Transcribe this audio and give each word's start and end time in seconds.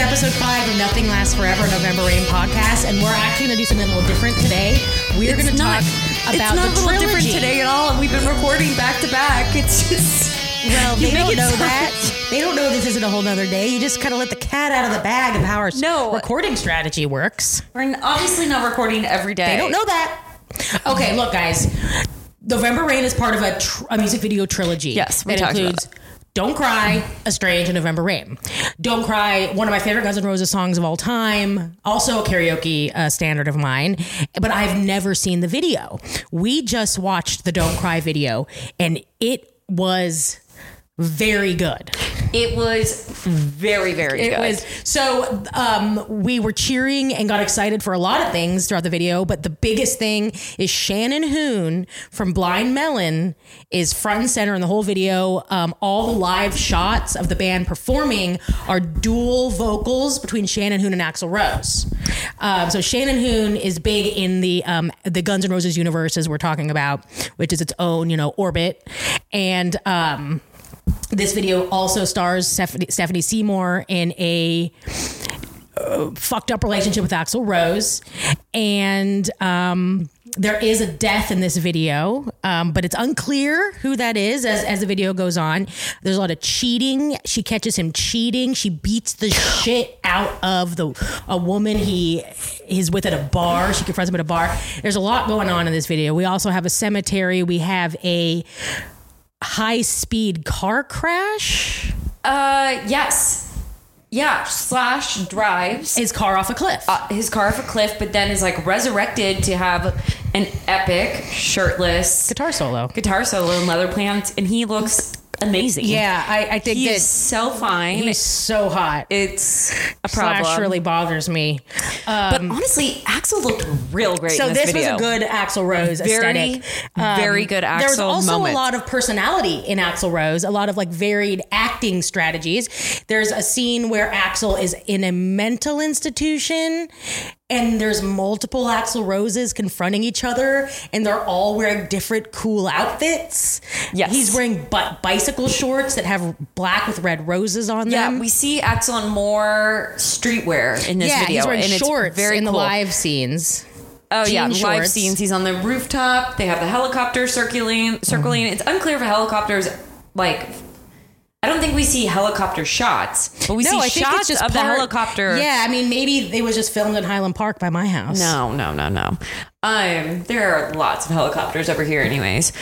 episode 0.00 0.32
five 0.32 0.68
of 0.68 0.76
Nothing 0.78 1.06
Lasts 1.08 1.34
Forever 1.34 1.62
November 1.68 2.02
Rain 2.06 2.22
podcast, 2.24 2.88
and 2.88 2.98
we're 3.02 3.12
actually 3.12 3.46
going 3.48 3.56
to 3.58 3.62
do 3.62 3.64
something 3.64 3.86
a 3.88 3.92
little 3.94 4.06
different 4.08 4.36
today. 4.38 4.76
We're 5.18 5.34
going 5.36 5.46
to 5.48 5.56
talk 5.56 5.80
about 6.28 6.34
it's 6.34 6.38
not 6.38 6.74
the 6.74 6.82
a 6.82 6.84
little 6.86 7.00
different 7.00 7.26
trilogy. 7.26 7.32
today 7.32 7.60
at 7.60 7.66
all. 7.66 7.90
And 7.90 8.00
we've 8.00 8.10
been 8.10 8.26
recording 8.26 8.74
back 8.76 9.00
to 9.02 9.08
back. 9.10 9.54
It's 9.54 9.88
just 9.88 10.36
Well, 10.66 10.98
You 10.98 11.08
they 11.10 11.16
don't 11.16 11.36
know 11.36 11.50
that. 11.56 12.16
They 12.30 12.40
don't 12.40 12.54
know 12.54 12.70
this 12.70 12.86
isn't 12.86 13.02
a 13.02 13.08
whole 13.08 13.22
nother 13.22 13.44
day. 13.44 13.66
You 13.66 13.80
just 13.80 14.00
kind 14.00 14.14
of 14.14 14.20
let 14.20 14.30
the 14.30 14.36
cat 14.36 14.70
out 14.70 14.84
of 14.88 14.96
the 14.96 15.02
bag 15.02 15.34
of 15.34 15.42
how 15.42 15.58
our 15.58 15.72
No. 15.74 16.12
recording 16.12 16.54
strategy 16.54 17.04
works. 17.04 17.60
we're 17.74 17.92
obviously 18.04 18.46
not 18.46 18.64
recording 18.68 19.04
every 19.04 19.34
day. 19.34 19.46
They 19.46 19.56
don't 19.56 19.72
know 19.72 19.84
that. 19.84 20.24
Okay, 20.86 21.16
look, 21.16 21.32
guys. 21.32 21.66
November 22.42 22.84
Rain 22.84 23.02
is 23.04 23.14
part 23.14 23.34
of 23.34 23.42
a, 23.42 23.58
tr- 23.58 23.84
a 23.90 23.98
music 23.98 24.20
video 24.20 24.46
trilogy. 24.46 24.90
Yes, 24.90 25.26
we 25.26 25.32
that 25.32 25.38
talked 25.40 25.52
about 25.58 25.70
includes 25.70 25.88
Don't 26.32 26.54
Cry, 26.54 27.04
Estranged, 27.26 27.68
and 27.70 27.74
November 27.74 28.04
Rain. 28.04 28.38
Don't 28.80 29.04
Cry, 29.04 29.52
one 29.52 29.66
of 29.66 29.72
my 29.72 29.80
favorite 29.80 30.02
Guns 30.04 30.16
N' 30.16 30.24
Roses 30.24 30.48
songs 30.48 30.78
of 30.78 30.84
all 30.84 30.96
time, 30.96 31.76
also 31.84 32.22
a 32.22 32.24
karaoke 32.24 32.94
uh, 32.94 33.10
standard 33.10 33.48
of 33.48 33.56
mine, 33.56 33.96
but 34.40 34.52
I've 34.52 34.76
never 34.78 35.14
seen 35.16 35.40
the 35.40 35.48
video. 35.48 35.98
We 36.30 36.62
just 36.62 37.00
watched 37.00 37.44
the 37.44 37.50
Don't 37.50 37.76
Cry 37.78 38.00
video, 38.00 38.46
and 38.78 39.02
it 39.18 39.52
was 39.68 40.38
very 40.98 41.54
good. 41.54 41.90
It 42.32 42.56
was 42.56 43.08
very, 43.08 43.92
very 43.92 44.20
It 44.22 44.30
good. 44.30 44.38
was 44.38 44.64
so 44.84 45.42
um, 45.52 46.04
we 46.22 46.38
were 46.40 46.52
cheering 46.52 47.12
and 47.12 47.28
got 47.28 47.40
excited 47.40 47.82
for 47.82 47.92
a 47.92 47.98
lot 47.98 48.20
of 48.20 48.30
things 48.32 48.68
throughout 48.68 48.84
the 48.84 48.90
video, 48.90 49.24
but 49.24 49.42
the 49.42 49.50
biggest 49.50 49.98
thing 49.98 50.32
is 50.58 50.70
Shannon 50.70 51.24
Hoon 51.24 51.86
from 52.10 52.32
Blind 52.32 52.74
Melon 52.74 53.34
is 53.70 53.92
front 53.92 54.20
and 54.20 54.30
center 54.30 54.54
in 54.54 54.60
the 54.60 54.66
whole 54.66 54.82
video. 54.82 55.42
Um, 55.50 55.74
all 55.80 56.06
the 56.06 56.18
live 56.18 56.56
shots 56.56 57.16
of 57.16 57.28
the 57.28 57.36
band 57.36 57.66
performing 57.66 58.38
are 58.68 58.80
dual 58.80 59.50
vocals 59.50 60.18
between 60.18 60.46
Shannon 60.46 60.80
Hoon 60.80 60.92
and 60.92 61.02
Axl 61.02 61.30
Rose. 61.30 61.92
Um, 62.38 62.70
so 62.70 62.80
Shannon 62.80 63.18
Hoon 63.18 63.56
is 63.56 63.78
big 63.78 64.16
in 64.16 64.40
the 64.40 64.62
um, 64.64 64.90
the 65.04 65.22
Guns 65.22 65.44
N' 65.44 65.50
Roses 65.50 65.76
universe, 65.76 66.16
as 66.16 66.28
we're 66.28 66.38
talking 66.38 66.70
about, 66.70 67.04
which 67.36 67.52
is 67.52 67.60
its 67.60 67.72
own 67.78 68.08
you 68.10 68.16
know 68.16 68.30
orbit, 68.36 68.88
and. 69.32 69.76
Um, 69.84 70.40
this 71.10 71.32
video 71.32 71.68
also 71.68 72.04
stars 72.04 72.46
Stephanie, 72.46 73.20
Seymour 73.20 73.84
in 73.88 74.12
a 74.12 74.72
uh, 75.76 76.10
fucked 76.14 76.50
up 76.50 76.62
relationship 76.62 77.02
with 77.02 77.12
Axl 77.12 77.46
Rose, 77.46 78.02
and 78.52 79.30
um, 79.40 80.08
there 80.36 80.62
is 80.62 80.80
a 80.80 80.86
death 80.86 81.30
in 81.30 81.40
this 81.40 81.56
video, 81.56 82.28
um, 82.44 82.72
but 82.72 82.84
it's 82.84 82.94
unclear 82.96 83.72
who 83.72 83.96
that 83.96 84.16
is 84.16 84.44
as, 84.44 84.64
as 84.64 84.80
the 84.80 84.86
video 84.86 85.12
goes 85.12 85.36
on. 85.36 85.66
There's 86.02 86.16
a 86.16 86.20
lot 86.20 86.30
of 86.30 86.40
cheating. 86.40 87.16
She 87.24 87.42
catches 87.42 87.76
him 87.76 87.92
cheating. 87.92 88.54
She 88.54 88.70
beats 88.70 89.14
the 89.14 89.30
shit 89.30 89.98
out 90.04 90.32
of 90.42 90.76
the 90.76 90.94
a 91.28 91.36
woman 91.36 91.76
he 91.76 92.22
is 92.68 92.90
with 92.90 93.06
at 93.06 93.12
a 93.12 93.22
bar. 93.24 93.72
She 93.72 93.84
confronts 93.84 94.08
him 94.08 94.14
at 94.16 94.20
a 94.20 94.24
bar. 94.24 94.56
There's 94.82 94.96
a 94.96 95.00
lot 95.00 95.28
going 95.28 95.48
on 95.48 95.66
in 95.66 95.72
this 95.72 95.86
video. 95.86 96.14
We 96.14 96.24
also 96.24 96.50
have 96.50 96.66
a 96.66 96.70
cemetery. 96.70 97.42
We 97.42 97.58
have 97.58 97.96
a 98.04 98.44
high 99.42 99.82
speed 99.82 100.44
car 100.44 100.84
crash. 100.84 101.92
Uh, 102.24 102.82
yes. 102.86 103.46
Yeah, 104.12 104.42
Slash 104.42 105.28
drives 105.28 105.96
His 105.96 106.10
car 106.10 106.36
off 106.36 106.50
a 106.50 106.54
cliff. 106.54 106.82
uh, 106.88 107.06
his 107.08 107.30
car 107.30 107.46
off 107.46 107.60
a 107.60 107.62
cliff, 107.62 107.94
but 108.00 108.12
then 108.12 108.32
is 108.32 108.42
like 108.42 108.66
resurrected 108.66 109.44
to 109.44 109.56
have 109.56 109.86
an 110.34 110.48
epic 110.66 111.22
shirtless 111.26 112.28
Guitar 112.28 112.50
solo. 112.50 112.88
guitar 112.88 113.24
solo 113.24 113.52
in 113.52 113.68
Leather 113.68 113.86
pants, 113.92 114.34
and 114.36 114.48
he 114.48 114.64
looks 114.64 115.12
amazing. 115.42 115.84
Yeah, 115.86 116.24
I, 116.26 116.56
I 116.56 116.58
think 116.58 116.78
he 116.78 116.86
that 116.86 116.96
is 116.96 117.08
so 117.08 117.50
fine. 117.50 117.98
he's 117.98 118.18
so 118.18 118.68
hot. 118.68 119.06
it's 119.10 119.72
a 120.04 120.08
problem. 120.08 120.44
Slash 120.44 120.58
really 120.58 120.80
bothers 120.80 121.28
me. 121.28 121.60
but 122.06 122.40
honestly, 122.40 123.02
Axl 123.06 123.42
looked 123.42 123.66
real 123.92 124.16
great. 124.16 124.32
So 124.32 124.48
in 124.48 124.54
this, 124.54 124.72
this 124.72 124.74
was 124.74 124.86
a 124.86 124.96
good 124.96 125.22
Axl 125.22 125.66
Rose 125.66 126.00
Very, 126.00 126.28
aesthetic. 126.28 126.64
Um, 126.96 127.16
very 127.16 127.46
good 127.46 127.64
There 127.64 127.88
was 127.88 127.98
also 127.98 128.32
moment. 128.32 128.54
a 128.54 128.56
lot 128.56 128.74
of 128.74 128.86
personality 128.86 129.58
in 129.58 129.78
Axl 129.78 130.12
Rose, 130.12 130.44
a 130.44 130.50
lot 130.50 130.68
of 130.68 130.76
like 130.76 130.88
varied 130.88 131.42
acting 131.52 132.02
strategies. 132.02 133.04
There's 133.06 133.30
a 133.30 133.42
scene 133.42 133.88
where 133.88 134.10
Axl 134.10 134.60
is 134.60 134.74
in 134.86 135.04
a 135.04 135.12
mental 135.12 135.80
institution 135.80 136.88
and 137.50 137.80
there's 137.80 138.00
multiple 138.02 138.64
Axl 138.66 139.04
Roses 139.06 139.52
confronting 139.52 140.02
each 140.04 140.24
other 140.24 140.70
and 140.92 141.04
they're 141.04 141.22
all 141.24 141.56
wearing 141.56 141.86
different 141.88 142.32
cool 142.32 142.68
outfits. 142.68 143.60
Yes. 143.92 144.12
He's 144.12 144.34
wearing 144.34 144.64
bu- 144.64 144.96
bicycle 145.02 145.48
shorts 145.48 145.96
that 145.96 146.04
have 146.04 146.36
black 146.54 146.86
with 146.86 147.00
red 147.00 147.26
roses 147.26 147.68
on 147.68 147.90
Yeah, 147.90 148.04
them. 148.06 148.14
Yeah, 148.14 148.20
we 148.20 148.28
see 148.28 148.60
Axl 148.60 149.04
in 149.04 149.10
more 149.10 149.92
streetwear 149.96 150.88
in 150.88 150.98
this 150.98 151.10
yeah, 151.10 151.20
video, 151.20 151.36
he's 151.40 151.46
wearing 151.46 151.62
and 151.62 151.72
shorts 151.72 152.06
it's 152.08 152.16
very 152.16 152.38
in 152.38 152.44
the 152.44 152.50
cool. 152.52 152.60
live 152.60 152.92
scenes. 152.94 153.66
Oh 154.12 154.26
yeah, 154.26 154.48
jean 154.48 154.62
live 154.62 154.88
scenes. 154.88 155.18
He's 155.18 155.30
on 155.32 155.44
the 155.44 155.54
rooftop. 155.54 156.36
They 156.36 156.46
have 156.46 156.58
the 156.60 156.66
helicopter 156.66 157.26
circling. 157.28 158.02
Circling. 158.02 158.44
Mm-hmm. 158.44 158.52
It's 158.54 158.62
unclear 158.66 158.96
if 158.96 159.02
a 159.02 159.06
helicopter's 159.06 159.68
like. 160.14 160.48
I 161.42 161.48
don't 161.48 161.60
think 161.60 161.74
we 161.74 161.84
see 161.84 162.04
helicopter 162.04 162.66
shots, 162.66 163.46
but 163.46 163.54
we 163.54 163.64
see 163.64 163.80
shots 163.88 164.28
of 164.42 164.52
the 164.52 164.58
helicopter. 164.60 165.38
Yeah, 165.38 165.64
I 165.66 165.70
mean, 165.70 165.88
maybe 165.88 166.18
it 166.36 166.42
was 166.42 166.54
just 166.54 166.70
filmed 166.74 166.96
in 166.98 167.04
Highland 167.04 167.34
Park 167.34 167.58
by 167.58 167.70
my 167.70 167.86
house. 167.86 168.20
No, 168.20 168.52
no, 168.52 168.74
no, 168.74 168.90
no. 168.90 169.16
Um, 169.62 170.22
there 170.24 170.54
are 170.54 170.74
lots 170.74 171.06
of 171.06 171.12
helicopters 171.12 171.70
over 171.70 171.82
here, 171.82 172.02
anyways, 172.02 172.52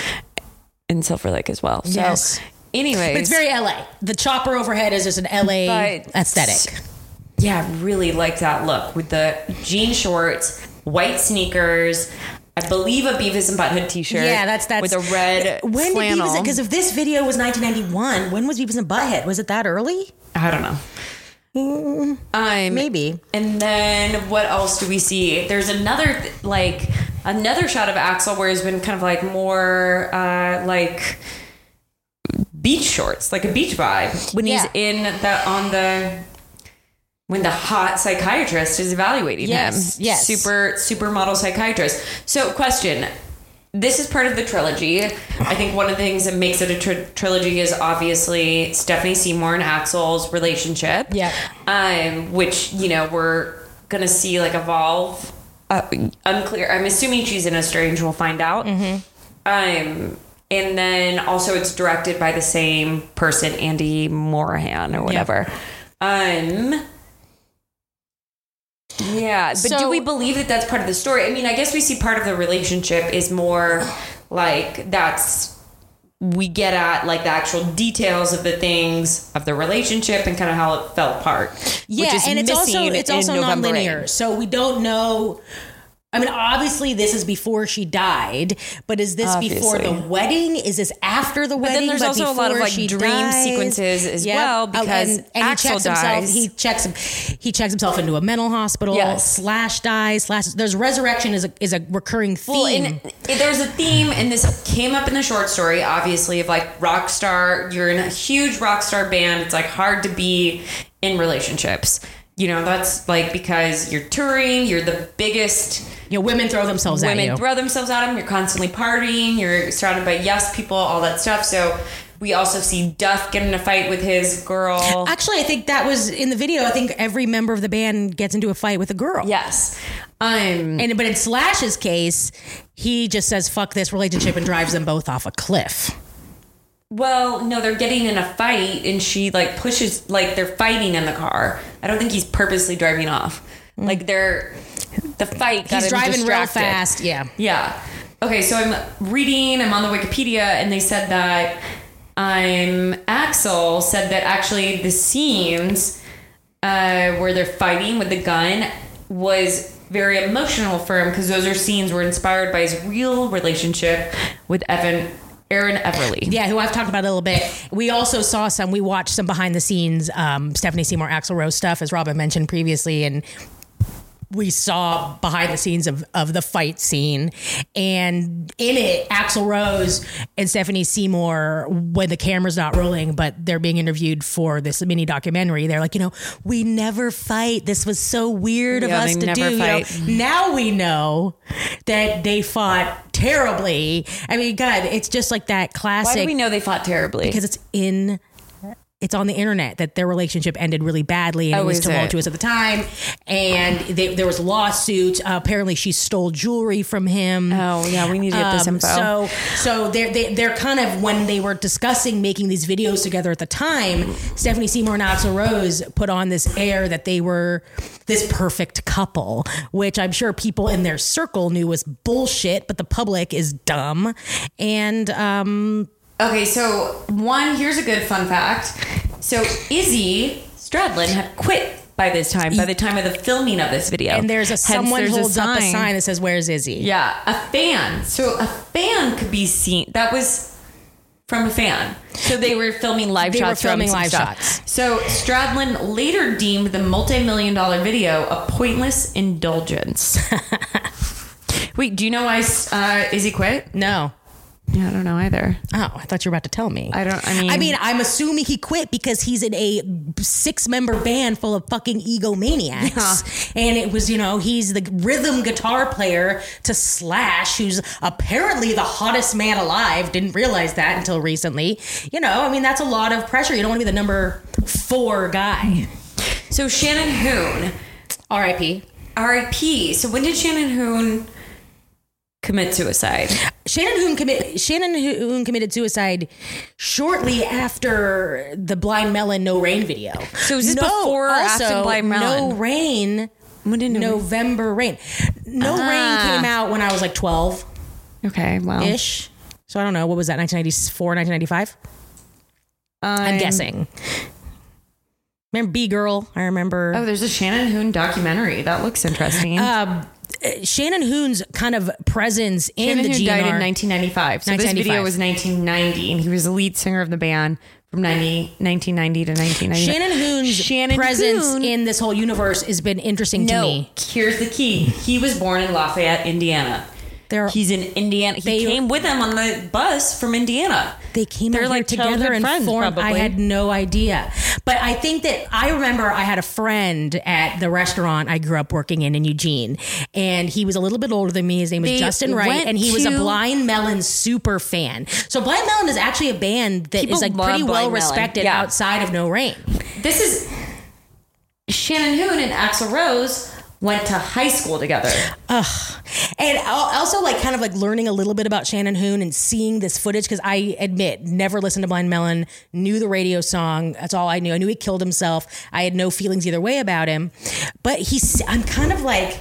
in 0.88 1.02
Silver 1.02 1.32
Lake 1.32 1.50
as 1.50 1.60
well. 1.60 1.82
So, 1.82 1.90
Yes. 2.00 2.38
anyways, 2.72 3.14
But 3.14 3.20
it's 3.22 3.30
very 3.30 3.48
LA. 3.48 3.84
The 4.00 4.14
chopper 4.14 4.54
overhead 4.54 4.92
is 4.92 5.02
just 5.02 5.18
an 5.18 5.26
LA 5.26 6.04
aesthetic. 6.14 6.80
Yeah, 7.38 7.66
I 7.68 7.72
really 7.82 8.12
like 8.12 8.38
that 8.38 8.64
look 8.64 8.94
with 8.94 9.08
the 9.08 9.38
jean 9.64 9.92
shorts, 9.92 10.64
white 10.84 11.18
sneakers. 11.18 12.12
I 12.64 12.68
believe 12.68 13.04
a 13.06 13.12
Beavis 13.12 13.48
and 13.48 13.58
Butthead 13.58 13.88
T-shirt. 13.88 14.24
Yeah, 14.24 14.46
that's 14.46 14.66
that's 14.66 14.82
with 14.82 14.92
a 14.92 15.00
red 15.12 15.60
When 15.62 15.92
flannel. 15.92 16.26
did 16.26 16.38
Beavis? 16.38 16.42
Because 16.42 16.58
if 16.58 16.70
this 16.70 16.92
video 16.92 17.24
was 17.24 17.36
1991, 17.36 18.30
when 18.30 18.46
was 18.46 18.58
Beavis 18.58 18.76
and 18.76 18.88
Butthead? 18.88 19.26
Was 19.26 19.38
it 19.38 19.46
that 19.48 19.66
early? 19.66 20.10
I 20.34 20.50
don't 20.50 20.62
know. 20.62 20.76
Um, 21.54 22.18
Maybe. 22.74 23.18
And 23.34 23.60
then 23.60 24.28
what 24.28 24.46
else 24.46 24.78
do 24.78 24.88
we 24.88 24.98
see? 24.98 25.48
There's 25.48 25.68
another 25.68 26.22
like 26.42 26.88
another 27.24 27.66
shot 27.68 27.88
of 27.88 27.96
Axl 27.96 28.38
where 28.38 28.48
he's 28.48 28.62
been 28.62 28.80
kind 28.80 28.94
of 28.96 29.02
like 29.02 29.22
more 29.24 30.14
uh, 30.14 30.64
like 30.66 31.18
beach 32.60 32.82
shorts, 32.82 33.32
like 33.32 33.44
a 33.44 33.52
beach 33.52 33.76
vibe 33.76 34.34
when 34.34 34.46
he's 34.46 34.64
in 34.74 35.02
the 35.02 35.48
on 35.48 35.70
the 35.70 36.22
when 37.28 37.42
the 37.42 37.50
hot 37.50 38.00
psychiatrist 38.00 38.80
is 38.80 38.92
evaluating 38.92 39.48
Yes, 39.48 39.98
him. 39.98 40.06
yes. 40.06 40.26
Super 40.26 40.72
supermodel 40.76 41.36
psychiatrist. 41.36 42.04
So 42.26 42.50
question. 42.52 43.06
This 43.74 43.98
is 44.00 44.06
part 44.06 44.26
of 44.26 44.34
the 44.34 44.44
trilogy. 44.46 45.04
I 45.04 45.54
think 45.54 45.76
one 45.76 45.84
of 45.84 45.90
the 45.90 45.96
things 45.96 46.24
that 46.24 46.34
makes 46.34 46.62
it 46.62 46.70
a 46.70 46.78
tr- 46.78 47.08
trilogy 47.14 47.60
is 47.60 47.70
obviously 47.72 48.72
Stephanie 48.72 49.14
Seymour 49.14 49.54
and 49.56 49.62
Axl's 49.62 50.32
relationship 50.32 51.08
Yeah. 51.12 51.30
um, 51.66 52.32
which 52.32 52.72
you 52.72 52.88
know 52.88 53.08
we're 53.12 53.56
gonna 53.90 54.08
see 54.08 54.40
like 54.40 54.54
evolve. 54.54 55.32
Uh, 55.68 55.82
unclear. 56.24 56.70
I'm 56.72 56.86
assuming 56.86 57.26
she's 57.26 57.44
in 57.44 57.52
Estranged. 57.54 58.00
We'll 58.00 58.12
find 58.14 58.40
out. 58.40 58.66
Um, 58.66 59.02
and 59.44 60.78
then 60.78 61.18
also 61.18 61.54
it's 61.54 61.74
directed 61.74 62.18
by 62.18 62.32
the 62.32 62.40
same 62.40 63.02
person, 63.16 63.52
Andy 63.52 64.08
Morahan 64.08 64.94
or 64.96 65.02
whatever. 65.02 65.46
Um. 66.00 66.80
Yeah, 69.00 69.54
but 69.54 69.78
do 69.78 69.88
we 69.88 70.00
believe 70.00 70.34
that 70.36 70.48
that's 70.48 70.68
part 70.68 70.80
of 70.80 70.86
the 70.86 70.94
story? 70.94 71.24
I 71.24 71.30
mean, 71.30 71.46
I 71.46 71.54
guess 71.54 71.72
we 71.72 71.80
see 71.80 71.98
part 71.98 72.18
of 72.18 72.24
the 72.24 72.36
relationship 72.36 73.12
is 73.12 73.30
more 73.30 73.88
like 74.30 74.90
that's 74.90 75.58
we 76.20 76.48
get 76.48 76.74
at 76.74 77.06
like 77.06 77.22
the 77.22 77.28
actual 77.28 77.62
details 77.64 78.32
of 78.32 78.42
the 78.42 78.56
things 78.56 79.30
of 79.36 79.44
the 79.44 79.54
relationship 79.54 80.26
and 80.26 80.36
kind 80.36 80.50
of 80.50 80.56
how 80.56 80.74
it 80.74 80.90
fell 80.94 81.18
apart. 81.18 81.84
Yeah, 81.86 82.06
which 82.06 82.14
is 82.14 82.26
and 82.26 82.38
it's 82.38 82.50
also 82.50 82.84
it's 82.84 83.10
also 83.10 83.34
November 83.34 83.68
non-linear, 83.68 84.06
so 84.08 84.34
we 84.34 84.46
don't 84.46 84.82
know. 84.82 85.40
I 86.10 86.20
mean, 86.20 86.28
obviously, 86.30 86.94
this 86.94 87.12
is 87.12 87.22
before 87.22 87.66
she 87.66 87.84
died, 87.84 88.56
but 88.86 88.98
is 88.98 89.14
this 89.16 89.36
before 89.36 89.76
the 89.76 89.92
wedding? 89.92 90.56
Is 90.56 90.78
this 90.78 90.90
after 91.02 91.46
the 91.46 91.54
wedding? 91.54 91.74
But 91.74 91.80
then 91.80 91.86
there's 91.86 92.02
also 92.02 92.30
a 92.30 92.32
lot 92.32 92.50
of 92.50 92.58
like 92.58 92.72
dream 92.72 92.98
dies? 92.98 93.44
sequences 93.44 94.06
as 94.06 94.24
Yep. 94.24 94.34
well 94.36 94.62
Oh, 94.62 94.66
because 94.68 95.18
and, 95.18 95.26
and 95.34 95.44
he 95.44 95.50
Axl 95.50 95.62
checks 95.62 95.84
dies. 95.84 96.34
himself. 96.34 96.34
He 96.34 96.48
checks 96.48 96.84
he 97.42 97.52
checks 97.52 97.72
himself 97.74 97.98
into 97.98 98.16
a 98.16 98.22
mental 98.22 98.48
hospital. 98.48 98.94
Yes. 98.94 99.36
Slash 99.36 99.80
dies. 99.80 100.24
Slash. 100.24 100.46
There's 100.46 100.74
resurrection 100.74 101.34
is 101.34 101.44
a 101.44 101.52
is 101.60 101.74
a 101.74 101.84
recurring 101.90 102.36
theme. 102.36 102.54
Well, 102.54 102.66
and 102.66 103.00
there's 103.24 103.60
a 103.60 103.66
theme, 103.66 104.08
and 104.10 104.32
this 104.32 104.62
came 104.64 104.94
up 104.94 105.08
in 105.08 105.14
the 105.14 105.22
short 105.22 105.50
story, 105.50 105.82
obviously, 105.82 106.40
of 106.40 106.48
like 106.48 106.80
rock 106.80 107.10
star. 107.10 107.68
You're 107.70 107.90
in 107.90 107.98
a 107.98 108.08
huge 108.08 108.60
rock 108.60 108.80
star 108.82 109.10
band. 109.10 109.42
It's 109.42 109.52
like 109.52 109.66
hard 109.66 110.02
to 110.04 110.08
be 110.08 110.62
in 111.02 111.18
relationships. 111.18 112.00
You 112.38 112.48
know, 112.48 112.64
that's 112.64 113.08
like 113.08 113.32
because 113.32 113.92
you're 113.92 114.04
touring, 114.08 114.66
you're 114.66 114.80
the 114.80 115.08
biggest. 115.16 115.86
you 116.08 116.18
know, 116.18 116.24
women 116.24 116.48
throw 116.48 116.66
themselves 116.66 117.02
at 117.02 117.08
them. 117.08 117.16
Women 117.18 117.32
you. 117.32 117.36
throw 117.36 117.54
themselves 117.54 117.90
at 117.90 118.06
them. 118.06 118.16
You're 118.16 118.26
constantly 118.26 118.68
partying. 118.68 119.38
You're 119.38 119.70
surrounded 119.72 120.04
by 120.04 120.16
yes 120.18 120.54
people, 120.56 120.76
all 120.76 121.00
that 121.02 121.20
stuff. 121.20 121.44
So 121.44 121.78
We 122.20 122.32
also 122.34 122.58
see 122.60 122.90
Duff 122.98 123.30
get 123.30 123.42
in 123.42 123.54
a 123.54 123.58
fight 123.60 123.90
with 123.90 124.02
his 124.02 124.42
girl. 124.42 125.04
Actually, 125.08 125.38
I 125.38 125.44
think 125.44 125.66
that 125.68 125.86
was 125.86 126.08
in 126.08 126.30
the 126.30 126.36
video. 126.36 126.64
I 126.64 126.70
think 126.70 126.92
every 126.98 127.26
member 127.26 127.52
of 127.52 127.60
the 127.60 127.68
band 127.68 128.16
gets 128.16 128.34
into 128.34 128.50
a 128.50 128.54
fight 128.54 128.78
with 128.80 128.90
a 128.90 128.94
girl. 128.94 129.24
yes. 129.28 129.78
Um, 130.20 130.80
And 130.80 130.96
but 130.96 131.06
in 131.06 131.14
Slash's 131.14 131.76
case, 131.76 132.32
he 132.74 133.06
just 133.08 133.28
says 133.28 133.48
"fuck 133.48 133.74
this 133.74 133.92
relationship" 133.92 134.34
and 134.36 134.44
drives 134.44 134.72
them 134.72 134.84
both 134.84 135.08
off 135.08 135.26
a 135.26 135.30
cliff. 135.30 135.90
well, 136.90 137.44
no, 137.44 137.60
they're 137.60 137.76
getting 137.76 138.06
in 138.06 138.16
a 138.18 138.24
fight 138.34 138.84
and 138.84 139.02
she 139.02 139.30
like 139.30 139.56
pushes, 139.58 140.08
like 140.08 140.34
they're 140.36 140.56
fighting 140.56 140.94
in 140.94 141.04
the 141.04 141.12
car. 141.12 141.60
I 141.82 141.86
don't 141.86 141.98
think 141.98 142.12
he's 142.12 142.24
purposely 142.24 142.76
driving 142.76 143.08
off. 143.08 143.46
Like 143.76 144.06
they're, 144.06 144.54
the 145.18 145.26
fight 145.26 145.68
got 145.68 145.82
He's 145.82 145.90
driving 145.90 146.12
distracted. 146.12 146.60
real 146.60 146.68
fast. 146.70 147.00
Yeah. 147.00 147.28
Yeah. 147.36 147.80
Okay, 148.20 148.42
so 148.42 148.56
I'm 148.56 148.74
reading, 149.12 149.60
I'm 149.60 149.72
on 149.72 149.82
the 149.84 149.96
Wikipedia, 149.96 150.40
and 150.40 150.72
they 150.72 150.80
said 150.80 151.08
that 151.10 151.62
I'm 152.16 152.94
Axl 153.06 153.80
said 153.80 154.10
that 154.10 154.24
actually 154.24 154.82
the 154.82 154.90
scenes 154.90 156.02
uh, 156.64 157.14
where 157.16 157.32
they're 157.32 157.46
fighting 157.46 158.00
with 158.00 158.08
the 158.10 158.20
gun 158.20 158.68
was 159.08 159.76
very 159.90 160.22
emotional 160.24 160.80
for 160.80 160.98
him 161.00 161.10
because 161.10 161.28
those 161.28 161.46
are 161.46 161.54
scenes 161.54 161.92
were 161.92 162.02
inspired 162.02 162.50
by 162.52 162.62
his 162.62 162.84
real 162.84 163.28
relationship 163.28 164.12
with 164.48 164.64
Evan 164.68 165.08
Erin 165.50 165.76
Everly. 165.76 166.30
Yeah, 166.30 166.48
who 166.48 166.58
I've 166.58 166.72
talked 166.72 166.88
about 166.88 167.04
a 167.04 167.08
little 167.08 167.22
bit. 167.22 167.42
We 167.70 167.90
also 167.90 168.20
saw 168.22 168.48
some. 168.48 168.70
We 168.70 168.80
watched 168.80 169.14
some 169.14 169.26
behind 169.26 169.54
the 169.54 169.60
scenes 169.60 170.10
um, 170.14 170.54
Stephanie 170.54 170.84
Seymour, 170.84 171.08
Axl 171.08 171.34
Rose 171.36 171.54
stuff, 171.54 171.80
as 171.80 171.92
Robin 171.92 172.16
mentioned 172.16 172.48
previously, 172.48 173.04
and 173.04 173.24
we 174.30 174.50
saw 174.50 175.16
behind 175.18 175.52
the 175.52 175.56
scenes 175.56 175.86
of, 175.86 176.04
of 176.14 176.32
the 176.32 176.42
fight 176.42 176.78
scene. 176.78 177.30
And 177.74 178.52
in 178.58 178.76
it, 178.76 179.08
Axl 179.08 179.46
Rose 179.46 180.04
and 180.36 180.50
Stephanie 180.50 180.84
Seymour, 180.84 181.66
when 181.70 182.10
the 182.10 182.16
camera's 182.16 182.56
not 182.56 182.76
rolling, 182.76 183.14
but 183.14 183.34
they're 183.44 183.58
being 183.58 183.78
interviewed 183.78 184.22
for 184.22 184.60
this 184.60 184.84
mini 184.84 185.06
documentary, 185.06 185.66
they're 185.66 185.80
like, 185.80 185.94
you 185.94 186.00
know, 186.00 186.12
we 186.44 186.62
never 186.62 187.10
fight. 187.10 187.64
This 187.64 187.86
was 187.86 187.98
so 187.98 188.28
weird 188.28 188.82
of 188.82 188.90
us 188.90 189.16
to 189.16 189.32
do. 189.34 189.50
you 189.52 189.58
know? 189.58 189.80
Mm-hmm. 189.80 190.16
now 190.18 190.54
we 190.54 190.70
know 190.72 191.34
that 191.86 192.22
they 192.22 192.42
fought 192.42 193.12
terribly. 193.14 194.06
I 194.28 194.36
mean, 194.36 194.56
God, 194.56 194.84
it's 194.84 195.08
just 195.08 195.30
like 195.30 195.46
that 195.46 195.72
classic 195.72 196.16
Why 196.16 196.20
do 196.22 196.26
we 196.26 196.34
know 196.34 196.50
they 196.50 196.60
fought 196.60 196.84
terribly? 196.84 197.26
because 197.26 197.44
it's 197.44 197.58
in 197.72 198.20
it's 199.00 199.14
on 199.14 199.28
the 199.28 199.34
internet 199.34 199.78
that 199.78 199.94
their 199.94 200.08
relationship 200.08 200.60
ended 200.60 200.82
really 200.82 201.02
badly 201.02 201.52
and 201.52 201.60
Oh, 201.60 201.62
it 201.62 201.66
was 201.66 201.78
is 201.78 201.86
it? 201.86 201.90
tumultuous 201.92 202.26
at 202.26 202.32
the 202.32 202.38
time 202.38 202.84
and 203.28 203.78
they, 203.80 204.14
there 204.16 204.26
was 204.26 204.40
lawsuits 204.40 205.20
uh, 205.20 205.38
apparently 205.42 205.74
she 205.76 205.92
stole 205.92 206.30
jewelry 206.32 206.82
from 206.82 207.06
him 207.06 207.52
oh 207.52 207.86
yeah, 207.88 208.10
we 208.10 208.18
need 208.18 208.32
to 208.32 208.36
get 208.38 208.52
this 208.52 208.66
Um, 208.66 208.74
info. 208.74 208.86
so 208.88 209.26
so 209.54 209.90
they're 209.90 210.12
they, 210.12 210.34
they're 210.34 210.56
kind 210.56 210.80
of 210.80 211.00
when 211.02 211.26
they 211.26 211.38
were 211.38 211.54
discussing 211.54 212.20
making 212.20 212.48
these 212.48 212.66
videos 212.66 213.02
together 213.04 213.30
at 213.30 213.38
the 213.38 213.46
time 213.46 214.12
stephanie 214.36 214.66
seymour 214.66 214.94
and 214.94 215.02
axl 215.02 215.34
rose 215.34 215.82
put 215.94 216.10
on 216.10 216.28
this 216.28 216.56
air 216.56 216.88
that 216.88 217.04
they 217.04 217.20
were 217.20 217.62
this 218.06 218.26
perfect 218.32 218.84
couple 218.84 219.44
which 219.70 219.98
i'm 219.98 220.10
sure 220.12 220.32
people 220.32 220.68
in 220.68 220.82
their 220.82 220.98
circle 220.98 221.50
knew 221.50 221.66
was 221.68 221.84
bullshit 221.84 222.66
but 222.66 222.76
the 222.78 222.84
public 222.84 223.32
is 223.32 223.52
dumb 223.52 224.12
and 224.58 225.10
um 225.10 225.88
Okay, 226.20 226.44
so 226.44 227.04
one, 227.08 227.56
here's 227.56 227.78
a 227.78 227.82
good 227.82 228.02
fun 228.02 228.26
fact. 228.26 228.72
So 229.22 229.40
Izzy 229.70 230.42
Stradlin 230.56 231.08
had 231.08 231.36
quit 231.36 231.74
by 231.96 232.10
this 232.10 232.30
time, 232.32 232.56
by 232.56 232.64
the 232.64 232.74
time 232.74 232.96
of 232.96 233.04
the 233.04 233.10
filming 233.18 233.60
of 233.60 233.70
this 233.70 233.90
video. 233.90 234.14
and 234.14 234.28
there's 234.28 234.48
a 234.50 234.52
Hence, 234.52 234.62
someone 234.66 235.00
there's 235.02 235.16
holds 235.16 235.38
up 235.38 235.58
a 235.58 235.62
sign 235.62 235.94
that 235.94 236.02
says 236.02 236.20
where's 236.20 236.48
izzy 236.48 236.74
Yeah, 236.74 237.16
a 237.26 237.34
fan. 237.52 238.04
So 238.04 238.36
a 238.38 238.46
fan 238.46 239.16
could 239.18 239.30
be 239.30 239.46
seen. 239.46 239.90
That 239.94 240.12
was 240.12 240.56
from 241.28 241.46
a 241.46 241.50
fan. 241.50 241.96
So 242.14 242.36
they 242.36 242.54
were 242.54 242.72
filming 242.72 243.10
live 243.10 243.32
They 243.32 243.40
were 243.40 243.46
shots. 243.46 243.62
from 243.62 243.68
filming 243.70 243.90
live 243.92 244.08
stuff. 244.08 244.38
shots. 244.42 244.70
So 244.72 244.98
Stradlin 245.00 245.94
later 245.94 246.36
deemed 246.36 246.68
the 246.68 246.82
multi-million 246.82 247.54
dollar 247.54 247.82
video 247.82 248.26
a 248.28 248.46
pointless 248.48 249.12
indulgence. 249.12 250.18
Wait, 251.76 251.94
do 251.94 252.04
you 252.04 252.10
know 252.10 252.24
why 252.24 252.42
uh, 252.72 253.04
Izzy 253.12 253.30
quit? 253.30 253.72
no 253.74 254.12
Yeah, 254.70 254.88
I 254.88 254.92
don't 254.92 255.04
know 255.04 255.16
either. 255.16 255.56
Oh, 255.74 255.90
I 255.96 256.02
thought 256.02 256.24
you 256.24 256.30
were 256.30 256.34
about 256.34 256.44
to 256.44 256.50
tell 256.50 256.68
me. 256.70 256.90
I 256.92 257.02
don't- 257.04 257.26
I 257.26 257.40
mean- 257.40 257.50
I 257.50 257.56
mean, 257.56 257.76
I'm 257.80 258.00
assuming 258.00 258.44
he 258.44 258.56
quit 258.58 258.90
because 258.90 259.22
he's 259.22 259.42
in 259.42 259.54
a 259.54 259.82
six 260.20 260.68
member 260.68 260.94
band 261.00 261.38
full 261.38 261.54
of 261.54 261.64
fucking 261.70 262.00
egomaniacs. 262.02 263.50
And 263.56 263.76
it 263.76 263.92
was, 263.92 264.10
you 264.10 264.18
know, 264.18 264.38
he's 264.38 264.72
the 264.74 264.86
rhythm 264.92 265.42
guitar 265.42 265.86
player 265.86 266.42
to 266.64 266.74
Slash, 266.74 267.56
who's 267.58 267.80
apparently 268.02 268.72
the 268.74 268.82
hottest 268.82 269.34
man 269.34 269.56
alive. 269.58 270.12
Didn't 270.12 270.32
realize 270.32 270.74
that 270.74 270.98
until 270.98 271.20
recently. 271.20 271.80
You 272.12 272.20
know, 272.20 272.42
I 272.42 272.50
mean, 272.50 272.62
that's 272.62 272.80
a 272.80 272.84
lot 272.84 273.12
of 273.12 273.26
pressure. 273.26 273.54
You 273.54 273.62
don't 273.62 273.70
want 273.70 273.80
to 273.80 273.84
be 273.86 273.90
the 273.90 273.94
number 273.96 274.42
four 274.66 275.28
guy. 275.28 275.88
So 276.50 276.68
Shannon 276.68 277.08
Hoon, 277.14 277.72
R.I.P. 278.30 278.82
R.I.P. 279.16 279.94
So 279.94 280.08
when 280.10 280.22
did 280.22 280.36
Shannon 280.36 280.70
Hoon 280.70 281.26
commit 282.42 282.74
suicide? 282.74 283.30
Shannon 283.66 284.00
Hoon 284.00 284.16
commit 284.16 284.60
Shannon 284.60 284.94
Hoon 284.94 285.44
committed 285.44 285.72
suicide 285.72 286.28
shortly 286.76 287.44
after 287.44 288.54
the 288.56 288.76
Blind 288.76 289.12
Melon 289.12 289.44
No 289.44 289.60
Rain 289.60 289.84
video. 289.86 290.12
So 290.34 290.56
was 290.56 290.66
this 290.66 290.74
before 290.74 291.26
or 291.28 291.30
after 291.30 291.82
Blind 291.82 292.08
Melon? 292.08 292.50
No 292.50 292.54
Rain 292.56 293.30
When 293.64 293.78
did 293.78 293.90
November 293.92 294.72
Rain. 294.74 294.96
No 295.44 295.76
Ah. 295.78 295.88
Rain 295.88 296.36
came 296.36 296.44
out 296.50 296.70
when 296.70 296.80
I 296.80 296.92
was 296.92 297.02
like 297.02 297.14
12 297.14 297.64
Okay, 298.26 298.58
well, 298.58 298.82
ish. 298.82 299.30
So 299.66 299.78
I 299.78 299.84
don't 299.84 299.92
know 299.92 300.06
what 300.06 300.16
was 300.16 300.28
that 300.28 300.38
1994 300.38 301.14
1995? 301.14 301.76
I'm, 303.00 303.38
guessing. 303.38 303.86
Remember 305.52 305.70
Bee 305.70 305.86
Girl? 305.88 306.28
I 306.34 306.42
remember 306.44 306.92
Oh, 306.96 307.04
there's 307.04 307.22
a 307.22 307.28
Shannon 307.28 307.68
Hoon 307.70 307.92
documentary. 307.92 308.62
That 308.62 308.82
looks 308.82 309.04
interesting. 309.04 309.58
um, 309.60 310.04
Shannon 310.62 311.02
Hoon's 311.02 311.42
kind 311.52 311.74
of 311.74 311.90
presence 312.06 312.70
in 312.76 312.88
Shannon 312.98 313.02
the 313.04 313.10
Hoon 313.12 313.20
GNR. 313.20 313.26
died 313.26 313.38
in 313.40 313.60
1995. 313.60 314.44
So 314.44 314.56
this 314.56 314.72
video 314.72 315.02
was 315.02 315.18
1990, 315.18 316.12
and 316.12 316.20
he 316.20 316.28
was 316.28 316.44
the 316.44 316.50
lead 316.50 316.76
singer 316.76 317.00
of 317.00 317.10
the 317.10 317.16
band 317.16 317.58
from 317.90 318.02
90, 318.02 318.54
1990 318.58 319.24
to 319.24 319.32
1990. 319.32 319.92
Shannon 319.92 320.18
Hoon's 320.18 320.54
Shannon 320.54 320.96
presence 320.96 321.44
Hoon- 321.52 321.64
in 321.64 321.84
this 321.84 321.98
whole 321.98 322.12
universe 322.14 322.62
has 322.62 322.80
been 322.80 322.98
interesting 322.98 323.46
to 323.46 323.60
me. 323.62 323.90
here's 323.98 324.38
the 324.38 324.46
key. 324.46 324.84
He 324.84 325.18
was 325.18 325.38
born 325.38 325.60
in 325.62 325.72
Lafayette, 325.72 326.26
Indiana. 326.26 326.86
They're, 327.30 327.48
He's 327.48 327.70
in 327.70 327.82
Indiana. 327.94 328.36
He 328.38 328.42
They- 328.42 328.64
came 328.64 328.88
with 328.88 329.02
them 329.02 329.20
on 329.20 329.34
the 329.36 329.68
bus 329.70 330.18
from 330.18 330.34
Indiana. 330.34 330.94
They 331.18 331.26
came 331.26 331.50
they're 331.50 331.64
out 331.64 331.70
like 331.70 331.88
together 331.88 332.32
and 332.32 332.44
friends, 332.44 332.64
formed. 332.64 332.96
I 332.96 333.18
had 333.18 333.38
no 333.40 333.70
idea, 333.70 334.32
but 334.64 334.76
I 334.76 334.94
think 334.94 335.24
that 335.24 335.48
I 335.52 335.70
remember 335.70 336.04
I 336.04 336.20
had 336.22 336.38
a 336.38 336.42
friend 336.42 337.12
at 337.24 337.58
the 337.58 337.68
restaurant 337.70 338.28
I 338.28 338.38
grew 338.38 338.56
up 338.56 338.72
working 338.72 339.02
in 339.02 339.16
in 339.16 339.24
Eugene, 339.24 339.78
and 340.14 340.48
he 340.48 340.64
was 340.64 340.76
a 340.76 340.80
little 340.80 340.98
bit 340.98 341.10
older 341.10 341.32
than 341.32 341.44
me. 341.44 341.58
His 341.58 341.72
name 341.72 341.82
was 341.82 341.90
They 341.90 341.98
Justin 341.98 342.36
Wright, 342.36 342.64
and 342.66 342.78
he 342.78 342.92
was 342.92 343.04
a 343.04 343.10
Blind 343.10 343.66
Melon 343.66 344.02
super 344.02 344.60
fan. 344.60 345.08
So 345.08 345.40
Blind 345.40 345.66
Melon 345.66 345.88
is 345.88 345.96
actually 345.96 346.30
a 346.30 346.34
band 346.34 346.86
that 346.86 347.04
is 347.04 347.20
like 347.20 347.34
pretty 347.34 347.64
Blind 347.64 347.68
well 347.68 347.90
respected 347.90 348.44
Yeah. 348.44 348.60
outside 348.60 349.02
of 349.02 349.12
No 349.12 349.28
Rain. 349.28 349.56
This 350.02 350.20
is 350.20 350.48
Shannon 351.68 352.16
Hoon 352.16 352.38
and 352.38 352.52
Axl 352.52 352.92
Rose 352.92 353.52
went 353.80 354.06
to 354.06 354.14
high 354.14 354.48
school 354.48 354.78
together. 354.78 355.10
And 356.40 356.58
also, 356.66 357.20
like, 357.20 357.40
kind 357.40 357.56
of 357.56 357.60
like 357.60 357.74
learning 357.74 358.06
a 358.06 358.12
little 358.12 358.34
bit 358.34 358.46
about 358.46 358.64
Shannon 358.64 358.94
Hoon 358.94 359.22
and 359.22 359.34
seeing 359.34 359.80
this 359.80 359.98
footage 359.98 360.24
because 360.24 360.40
I 360.44 360.76
admit, 360.78 361.22
never 361.22 361.60
listened 361.60 361.82
to 361.82 361.88
Blind 361.88 362.10
Melon, 362.10 362.46
knew 362.72 363.00
the 363.00 363.08
radio 363.08 363.40
song. 363.40 363.94
That's 363.94 364.14
all 364.14 364.28
I 364.28 364.38
knew. 364.38 364.52
I 364.54 364.58
knew 364.58 364.68
he 364.68 364.76
killed 364.76 365.00
himself. 365.00 365.66
I 365.72 365.82
had 365.82 365.96
no 365.96 366.10
feelings 366.10 366.46
either 366.46 366.60
way 366.60 366.78
about 366.78 367.08
him. 367.08 367.32
But 367.82 367.98
he's, 367.98 368.40
I'm 368.46 368.62
kind 368.62 368.92
of 368.92 369.02
like 369.02 369.40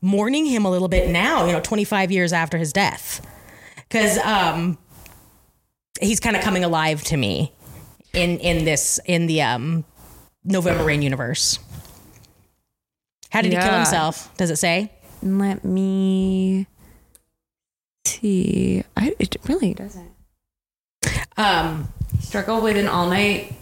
mourning 0.00 0.46
him 0.46 0.64
a 0.64 0.70
little 0.70 0.88
bit 0.88 1.10
now, 1.10 1.44
you 1.44 1.52
know, 1.52 1.60
25 1.60 2.10
years 2.10 2.32
after 2.32 2.56
his 2.56 2.72
death. 2.72 3.20
Because 3.86 4.16
um, 4.18 4.78
he's 6.00 6.18
kind 6.18 6.34
of 6.34 6.42
coming 6.42 6.64
alive 6.64 7.04
to 7.04 7.18
me 7.18 7.52
in, 8.14 8.38
in 8.38 8.64
this, 8.64 8.98
in 9.04 9.26
the 9.26 9.42
um, 9.42 9.84
November 10.44 10.84
Rain 10.84 11.02
universe. 11.02 11.58
How 13.30 13.42
did 13.42 13.52
he 13.52 13.58
kill 13.58 13.74
himself? 13.74 14.34
Does 14.38 14.50
it 14.50 14.56
say? 14.56 14.90
Let 15.22 15.64
me 15.64 16.66
see. 18.04 18.84
I, 18.96 19.14
it 19.18 19.36
really 19.46 19.74
doesn't. 19.74 20.10
Um, 21.36 21.88
Struggle 22.20 22.60
with 22.60 22.76
an 22.76 22.88
all 22.88 23.08
night 23.08 23.54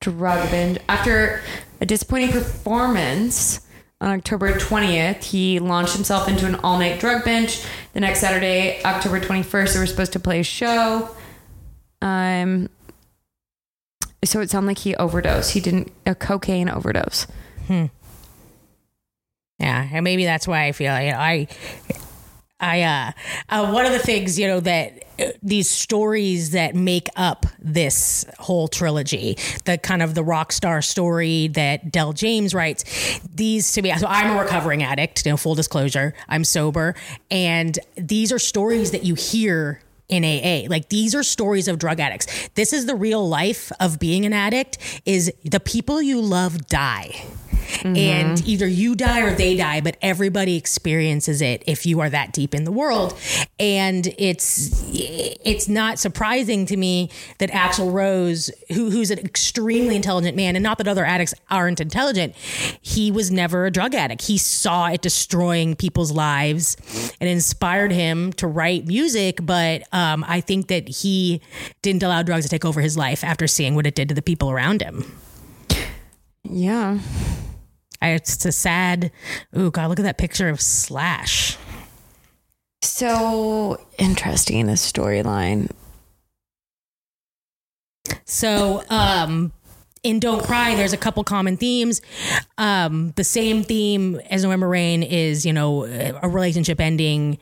drug 0.00 0.50
binge. 0.50 0.78
After 0.88 1.40
a 1.80 1.86
disappointing 1.86 2.32
performance 2.32 3.60
on 4.00 4.10
October 4.10 4.52
20th, 4.52 5.22
he 5.24 5.58
launched 5.58 5.94
himself 5.94 6.28
into 6.28 6.46
an 6.46 6.56
all 6.56 6.78
night 6.78 7.00
drug 7.00 7.24
binge. 7.24 7.64
The 7.92 8.00
next 8.00 8.20
Saturday, 8.20 8.82
October 8.84 9.20
21st, 9.20 9.72
they 9.72 9.78
were 9.78 9.86
supposed 9.86 10.12
to 10.12 10.20
play 10.20 10.40
a 10.40 10.44
show. 10.44 11.08
Um, 12.02 12.68
so 14.24 14.40
it 14.40 14.50
sounded 14.50 14.68
like 14.68 14.78
he 14.78 14.94
overdosed. 14.96 15.52
He 15.52 15.60
didn't, 15.60 15.92
a 16.06 16.14
cocaine 16.14 16.68
overdose. 16.68 17.26
Yeah, 19.58 19.88
and 19.92 20.04
maybe 20.04 20.24
that's 20.24 20.48
why 20.48 20.66
I 20.66 20.72
feel 20.72 20.92
like 20.92 21.14
I 21.14 21.48
I 22.60 22.82
uh, 22.82 23.12
uh 23.48 23.72
one 23.72 23.86
of 23.86 23.92
the 23.92 23.98
things 23.98 24.38
you 24.38 24.46
know 24.46 24.60
that 24.60 25.04
uh, 25.18 25.26
these 25.42 25.70
stories 25.70 26.50
that 26.52 26.74
make 26.74 27.08
up 27.14 27.46
this 27.60 28.24
whole 28.38 28.66
trilogy, 28.66 29.38
the 29.64 29.78
kind 29.78 30.02
of 30.02 30.14
the 30.14 30.24
rock 30.24 30.50
star 30.50 30.82
story 30.82 31.48
that 31.48 31.92
Del 31.92 32.12
James 32.12 32.52
writes, 32.54 33.20
these 33.32 33.72
to 33.74 33.82
me. 33.82 33.96
So 33.96 34.06
I'm 34.08 34.36
a 34.36 34.40
recovering 34.40 34.82
addict. 34.82 35.24
You 35.24 35.32
know, 35.32 35.36
full 35.36 35.54
disclosure, 35.54 36.14
I'm 36.28 36.44
sober, 36.44 36.94
and 37.30 37.78
these 37.96 38.32
are 38.32 38.40
stories 38.40 38.90
that 38.90 39.04
you 39.04 39.14
hear 39.14 39.80
in 40.08 40.24
AA. 40.24 40.68
Like 40.68 40.88
these 40.88 41.14
are 41.14 41.22
stories 41.22 41.68
of 41.68 41.78
drug 41.78 42.00
addicts. 42.00 42.48
This 42.54 42.72
is 42.72 42.86
the 42.86 42.94
real 42.94 43.26
life 43.26 43.70
of 43.80 43.98
being 43.98 44.26
an 44.26 44.32
addict 44.32 44.78
is 45.06 45.32
the 45.44 45.60
people 45.60 46.02
you 46.02 46.20
love 46.20 46.66
die. 46.66 47.24
Mm-hmm. 47.64 47.96
And 47.96 48.46
either 48.46 48.66
you 48.66 48.94
die 48.94 49.20
or 49.20 49.34
they 49.34 49.56
die, 49.56 49.80
but 49.80 49.96
everybody 50.02 50.56
experiences 50.56 51.42
it 51.42 51.62
if 51.66 51.86
you 51.86 52.00
are 52.00 52.10
that 52.10 52.32
deep 52.32 52.54
in 52.54 52.64
the 52.64 52.72
world. 52.72 53.18
And 53.58 54.06
it's 54.18 54.82
it's 54.92 55.68
not 55.68 55.98
surprising 55.98 56.66
to 56.66 56.76
me 56.76 57.10
that 57.38 57.50
Axl 57.50 57.92
Rose, 57.92 58.50
who 58.72 58.90
who's 58.90 59.10
an 59.10 59.18
extremely 59.18 59.96
intelligent 59.96 60.36
man, 60.36 60.56
and 60.56 60.62
not 60.62 60.78
that 60.78 60.88
other 60.88 61.04
addicts 61.04 61.34
aren't 61.50 61.80
intelligent, 61.80 62.34
he 62.36 63.10
was 63.10 63.30
never 63.30 63.66
a 63.66 63.70
drug 63.70 63.94
addict. 63.94 64.22
He 64.22 64.38
saw 64.38 64.88
it 64.88 65.02
destroying 65.02 65.76
people's 65.76 66.12
lives 66.12 66.76
and 67.20 67.28
inspired 67.28 67.92
him 67.92 68.32
to 68.34 68.46
write 68.46 68.86
music. 68.86 69.40
But 69.42 69.82
um, 69.92 70.24
I 70.26 70.40
think 70.40 70.68
that 70.68 70.88
he 70.88 71.40
didn't 71.82 72.02
allow 72.02 72.22
drugs 72.22 72.44
to 72.44 72.48
take 72.48 72.64
over 72.64 72.80
his 72.80 72.96
life 72.96 73.24
after 73.24 73.46
seeing 73.46 73.74
what 73.74 73.86
it 73.86 73.94
did 73.94 74.08
to 74.08 74.14
the 74.14 74.22
people 74.22 74.50
around 74.50 74.82
him. 74.82 75.18
Yeah. 76.44 76.98
It's 78.02 78.44
a 78.44 78.52
sad. 78.52 79.10
Ooh, 79.56 79.70
God, 79.70 79.88
look 79.88 79.98
at 79.98 80.04
that 80.04 80.18
picture 80.18 80.48
of 80.48 80.60
Slash. 80.60 81.56
So 82.82 83.80
interesting, 83.98 84.66
this 84.66 84.92
storyline. 84.92 85.70
So, 88.26 88.82
um, 88.90 89.52
in 90.02 90.20
Don't 90.20 90.44
Cry, 90.44 90.74
there's 90.74 90.92
a 90.92 90.98
couple 90.98 91.24
common 91.24 91.56
themes. 91.56 92.02
Um, 92.58 93.12
the 93.16 93.24
same 93.24 93.64
theme 93.64 94.20
as 94.28 94.42
November 94.44 94.68
Rain 94.68 95.02
is, 95.02 95.46
you 95.46 95.52
know, 95.52 95.84
a 95.84 96.28
relationship 96.28 96.78
ending, 96.78 97.38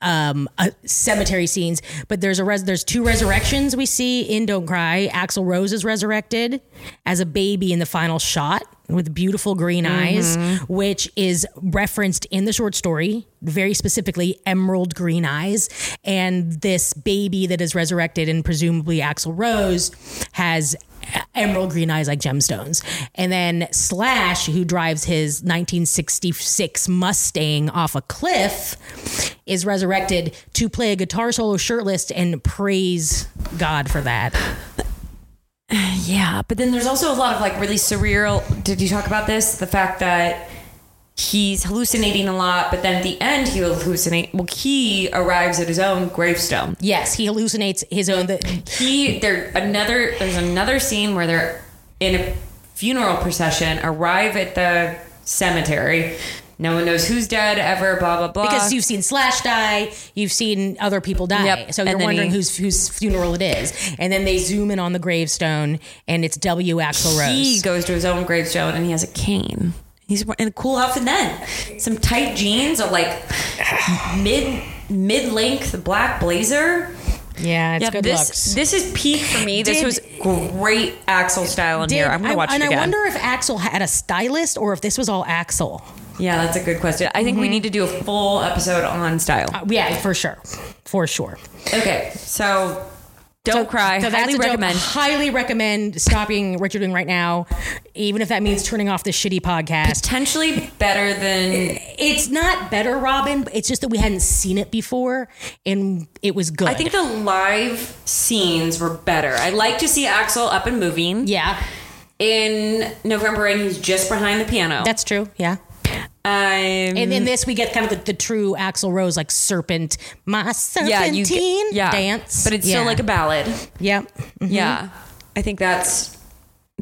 um, 0.00 0.48
uh, 0.56 0.70
cemetery 0.86 1.46
scenes. 1.46 1.82
But 2.08 2.22
there's 2.22 2.38
a 2.38 2.44
res- 2.44 2.64
there's 2.64 2.82
two 2.82 3.04
resurrections 3.04 3.76
we 3.76 3.84
see 3.84 4.22
in 4.22 4.46
Don't 4.46 4.66
Cry. 4.66 5.10
Axl 5.12 5.44
Rose 5.46 5.74
is 5.74 5.84
resurrected 5.84 6.62
as 7.04 7.20
a 7.20 7.26
baby 7.26 7.74
in 7.74 7.78
the 7.78 7.86
final 7.86 8.18
shot 8.18 8.62
with 8.88 9.14
beautiful 9.14 9.54
green 9.54 9.86
eyes, 9.86 10.36
mm-hmm. 10.36 10.72
which 10.72 11.10
is 11.16 11.46
referenced 11.56 12.24
in 12.26 12.44
the 12.44 12.52
short 12.52 12.74
story, 12.74 13.26
very 13.40 13.74
specifically 13.74 14.40
emerald 14.46 14.94
green 14.94 15.24
eyes. 15.24 15.68
And 16.04 16.60
this 16.60 16.92
baby 16.92 17.46
that 17.46 17.60
is 17.60 17.74
resurrected 17.74 18.28
and 18.28 18.44
presumably 18.44 18.98
Axl 18.98 19.32
Rose 19.36 19.90
has 20.32 20.76
emerald 21.34 21.70
green 21.70 21.90
eyes 21.90 22.08
like 22.08 22.20
gemstones. 22.20 22.82
And 23.14 23.32
then 23.32 23.68
Slash, 23.72 24.46
who 24.46 24.64
drives 24.64 25.04
his 25.04 25.42
1966 25.42 26.88
Mustang 26.88 27.70
off 27.70 27.94
a 27.94 28.02
cliff, 28.02 29.36
is 29.46 29.66
resurrected 29.66 30.36
to 30.54 30.68
play 30.68 30.92
a 30.92 30.96
guitar 30.96 31.32
solo 31.32 31.56
shirtless 31.56 32.10
and 32.10 32.42
praise 32.42 33.26
God 33.58 33.90
for 33.90 34.00
that. 34.02 34.34
Yeah, 36.04 36.42
but 36.48 36.58
then 36.58 36.70
there's 36.72 36.86
also 36.86 37.12
a 37.12 37.14
lot 37.16 37.34
of 37.34 37.40
like 37.40 37.58
really 37.60 37.76
surreal. 37.76 38.42
Did 38.64 38.80
you 38.80 38.88
talk 38.88 39.06
about 39.06 39.26
this? 39.26 39.56
The 39.58 39.66
fact 39.66 40.00
that 40.00 40.48
he's 41.16 41.64
hallucinating 41.64 42.28
a 42.28 42.36
lot, 42.36 42.70
but 42.70 42.82
then 42.82 42.96
at 42.96 43.02
the 43.02 43.18
end 43.20 43.48
he 43.48 43.60
hallucinate. 43.60 44.34
Well, 44.34 44.46
he 44.50 45.08
arrives 45.12 45.60
at 45.60 45.68
his 45.68 45.78
own 45.78 46.08
gravestone. 46.08 46.76
Yes, 46.80 47.14
he 47.14 47.26
hallucinates 47.26 47.84
his 47.90 48.10
own. 48.10 48.26
The- 48.26 48.62
he 48.78 49.18
there 49.20 49.46
another. 49.54 50.14
There's 50.18 50.36
another 50.36 50.78
scene 50.80 51.14
where 51.14 51.26
they're 51.26 51.64
in 52.00 52.20
a 52.20 52.34
funeral 52.74 53.16
procession, 53.18 53.78
arrive 53.84 54.36
at 54.36 54.54
the 54.54 54.96
cemetery, 55.24 56.16
no 56.62 56.74
one 56.74 56.84
knows 56.84 57.06
who's 57.06 57.28
dead 57.28 57.58
ever, 57.58 57.96
blah 57.96 58.18
blah 58.18 58.28
blah. 58.28 58.44
Because 58.44 58.72
you've 58.72 58.84
seen 58.84 59.02
Slash 59.02 59.40
die, 59.42 59.92
you've 60.14 60.32
seen 60.32 60.76
other 60.80 61.00
people 61.00 61.26
die, 61.26 61.44
yep. 61.44 61.74
so 61.74 61.82
you're 61.82 61.98
wondering 61.98 62.30
he, 62.30 62.36
whose 62.36 62.56
whose 62.56 62.88
funeral 62.88 63.34
it 63.34 63.42
is. 63.42 63.94
And 63.98 64.12
then 64.12 64.24
they 64.24 64.38
zoom 64.38 64.70
in 64.70 64.78
on 64.78 64.92
the 64.92 64.98
gravestone, 64.98 65.80
and 66.06 66.24
it's 66.24 66.36
W. 66.38 66.76
Axl 66.76 67.18
Rose. 67.18 67.28
He 67.28 67.60
goes 67.60 67.84
to 67.86 67.92
his 67.92 68.04
own 68.04 68.24
gravestone, 68.24 68.74
and 68.74 68.84
he 68.84 68.92
has 68.92 69.02
a 69.02 69.08
cane. 69.08 69.74
He's 70.06 70.22
in 70.22 70.48
a 70.48 70.52
cool 70.52 70.76
outfit. 70.76 71.04
Then 71.04 71.48
some 71.78 71.96
tight 71.96 72.36
jeans, 72.36 72.80
a 72.80 72.86
like 72.86 73.22
mid 74.18 74.62
mid 74.88 75.32
length 75.32 75.82
black 75.84 76.20
blazer. 76.20 76.94
Yeah, 77.38 77.76
it's 77.76 77.84
yeah, 77.84 77.90
good 77.90 78.04
this, 78.04 78.28
looks. 78.28 78.54
This 78.54 78.72
is 78.72 78.92
peak 78.92 79.20
for 79.20 79.44
me. 79.44 79.62
Did, 79.62 79.76
this 79.76 79.84
was 79.84 80.00
great 80.20 81.04
Axl 81.06 81.46
style 81.46 81.82
in 81.82 81.88
did, 81.88 81.96
here. 81.96 82.06
I'm 82.06 82.22
gonna 82.22 82.36
watch 82.36 82.50
I, 82.50 82.56
it 82.56 82.62
again. 82.62 82.72
And 82.72 82.94
I 82.94 82.98
wonder 82.98 83.04
if 83.04 83.14
Axl 83.14 83.58
had 83.58 83.82
a 83.82 83.88
stylist 83.88 84.58
or 84.58 84.72
if 84.72 84.80
this 84.80 84.98
was 84.98 85.08
all 85.08 85.24
Axl. 85.24 85.82
Yeah, 86.18 86.44
that's 86.44 86.56
a 86.56 86.62
good 86.62 86.80
question. 86.80 87.10
I 87.14 87.24
think 87.24 87.36
mm-hmm. 87.36 87.42
we 87.42 87.48
need 87.48 87.62
to 87.62 87.70
do 87.70 87.84
a 87.84 87.86
full 87.86 88.42
episode 88.42 88.84
on 88.84 89.18
style. 89.18 89.48
Uh, 89.52 89.64
yeah, 89.68 89.96
for 89.96 90.14
sure, 90.14 90.38
for 90.84 91.06
sure. 91.06 91.38
Okay, 91.68 92.12
so 92.16 92.86
don't 93.44 93.64
so, 93.64 93.64
cry. 93.64 93.98
So 94.00 94.10
highly 94.10 94.36
recommend. 94.36 94.78
Highly 94.78 95.30
recommend 95.30 96.00
stopping 96.00 96.58
what 96.58 96.72
you're 96.72 96.80
doing 96.80 96.92
right 96.92 97.06
now, 97.06 97.46
even 97.94 98.22
if 98.22 98.28
that 98.28 98.42
means 98.42 98.62
turning 98.62 98.88
off 98.88 99.02
the 99.02 99.10
shitty 99.10 99.40
podcast. 99.40 100.02
Potentially 100.02 100.70
better 100.78 101.12
than. 101.18 101.76
It's 101.98 102.28
not 102.28 102.70
better, 102.70 102.96
Robin. 102.96 103.46
It's 103.52 103.66
just 103.66 103.80
that 103.80 103.88
we 103.88 103.98
hadn't 103.98 104.20
seen 104.20 104.58
it 104.58 104.70
before, 104.70 105.28
and 105.66 106.06
it 106.22 106.36
was 106.36 106.52
good. 106.52 106.68
I 106.68 106.74
think 106.74 106.92
the 106.92 107.02
live 107.02 108.00
scenes 108.04 108.78
were 108.80 108.94
better. 108.94 109.34
I 109.34 109.50
like 109.50 109.78
to 109.78 109.88
see 109.88 110.06
Axl 110.06 110.52
up 110.52 110.66
and 110.66 110.78
moving. 110.78 111.26
Yeah. 111.26 111.60
In 112.20 112.94
November, 113.02 113.46
and 113.46 113.60
he's 113.60 113.78
just 113.78 114.08
behind 114.08 114.40
the 114.40 114.44
piano. 114.44 114.82
That's 114.84 115.02
true. 115.02 115.28
Yeah. 115.36 115.56
Um, 116.24 116.30
and 116.30 117.12
in 117.12 117.24
this, 117.24 117.46
we 117.46 117.54
get 117.54 117.72
kind 117.72 117.84
of 117.84 117.90
the, 117.90 118.12
the 118.12 118.16
true 118.16 118.54
Axl 118.56 118.92
Rose 118.92 119.16
like 119.16 119.30
serpent, 119.30 119.98
my 120.24 120.52
serpentine 120.52 121.14
yeah, 121.14 121.24
get, 121.24 121.74
yeah. 121.74 121.90
dance, 121.90 122.44
but 122.44 122.52
it's 122.52 122.66
yeah. 122.66 122.76
still 122.76 122.84
like 122.84 123.00
a 123.00 123.04
ballad. 123.04 123.46
Yep. 123.80 124.04
Mm-hmm. 124.04 124.46
Yeah, 124.46 124.90
I 125.34 125.42
think 125.42 125.58
that's 125.58 126.11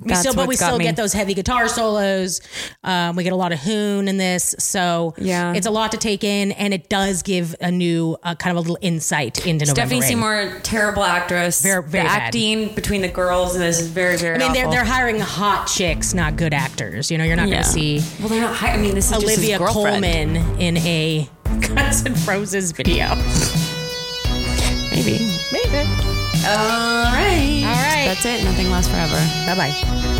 we 0.00 0.14
still, 0.14 0.34
but 0.34 0.48
we 0.48 0.56
still 0.56 0.78
me. 0.78 0.84
get 0.84 0.96
those 0.96 1.12
heavy 1.12 1.34
guitar 1.34 1.68
solos. 1.68 2.40
Um, 2.82 3.16
we 3.16 3.24
get 3.24 3.32
a 3.32 3.36
lot 3.36 3.52
of 3.52 3.60
hoon 3.60 4.08
in 4.08 4.16
this, 4.16 4.54
so 4.58 5.14
yeah, 5.18 5.52
it's 5.54 5.66
a 5.66 5.70
lot 5.70 5.92
to 5.92 5.98
take 5.98 6.24
in, 6.24 6.52
and 6.52 6.72
it 6.72 6.88
does 6.88 7.22
give 7.22 7.54
a 7.60 7.70
new 7.70 8.16
uh, 8.22 8.34
kind 8.34 8.56
of 8.56 8.58
a 8.58 8.60
little 8.60 8.78
insight 8.80 9.46
into 9.46 9.66
Stephanie 9.66 10.00
November 10.00 10.46
Seymour, 10.46 10.60
terrible 10.62 11.04
actress. 11.04 11.62
Very, 11.62 11.82
very 11.82 12.08
acting 12.08 12.74
between 12.74 13.02
the 13.02 13.08
girls 13.08 13.54
and 13.54 13.62
this 13.62 13.80
is 13.80 13.88
very, 13.88 14.16
very. 14.16 14.36
I 14.36 14.38
mean, 14.38 14.50
awful. 14.50 14.62
they're 14.62 14.70
they're 14.70 14.84
hiring 14.84 15.20
hot 15.20 15.66
chicks, 15.66 16.14
not 16.14 16.36
good 16.36 16.54
actors. 16.54 17.10
You 17.10 17.18
know, 17.18 17.24
you're 17.24 17.36
not 17.36 17.48
yeah. 17.48 17.62
going 17.62 17.64
to 17.64 17.70
see. 17.70 18.00
Well, 18.20 18.28
they're 18.28 18.40
not. 18.40 18.62
I 18.62 18.76
mean, 18.76 18.94
this 18.94 19.10
is 19.10 19.16
Olivia 19.16 19.58
Colman 19.58 20.36
in 20.58 20.76
a 20.78 21.28
Guns 21.44 22.06
N' 22.06 22.14
Roses 22.26 22.72
video. 22.72 23.14
Maybe. 24.90 25.18
Maybe. 25.52 25.88
All. 26.46 26.56
All 26.56 27.12
right. 27.12 27.19
That's 28.10 28.24
it. 28.24 28.42
Nothing 28.42 28.70
lasts 28.72 28.90
forever. 28.90 29.14
Bye 29.46 29.54
bye. 29.54 30.19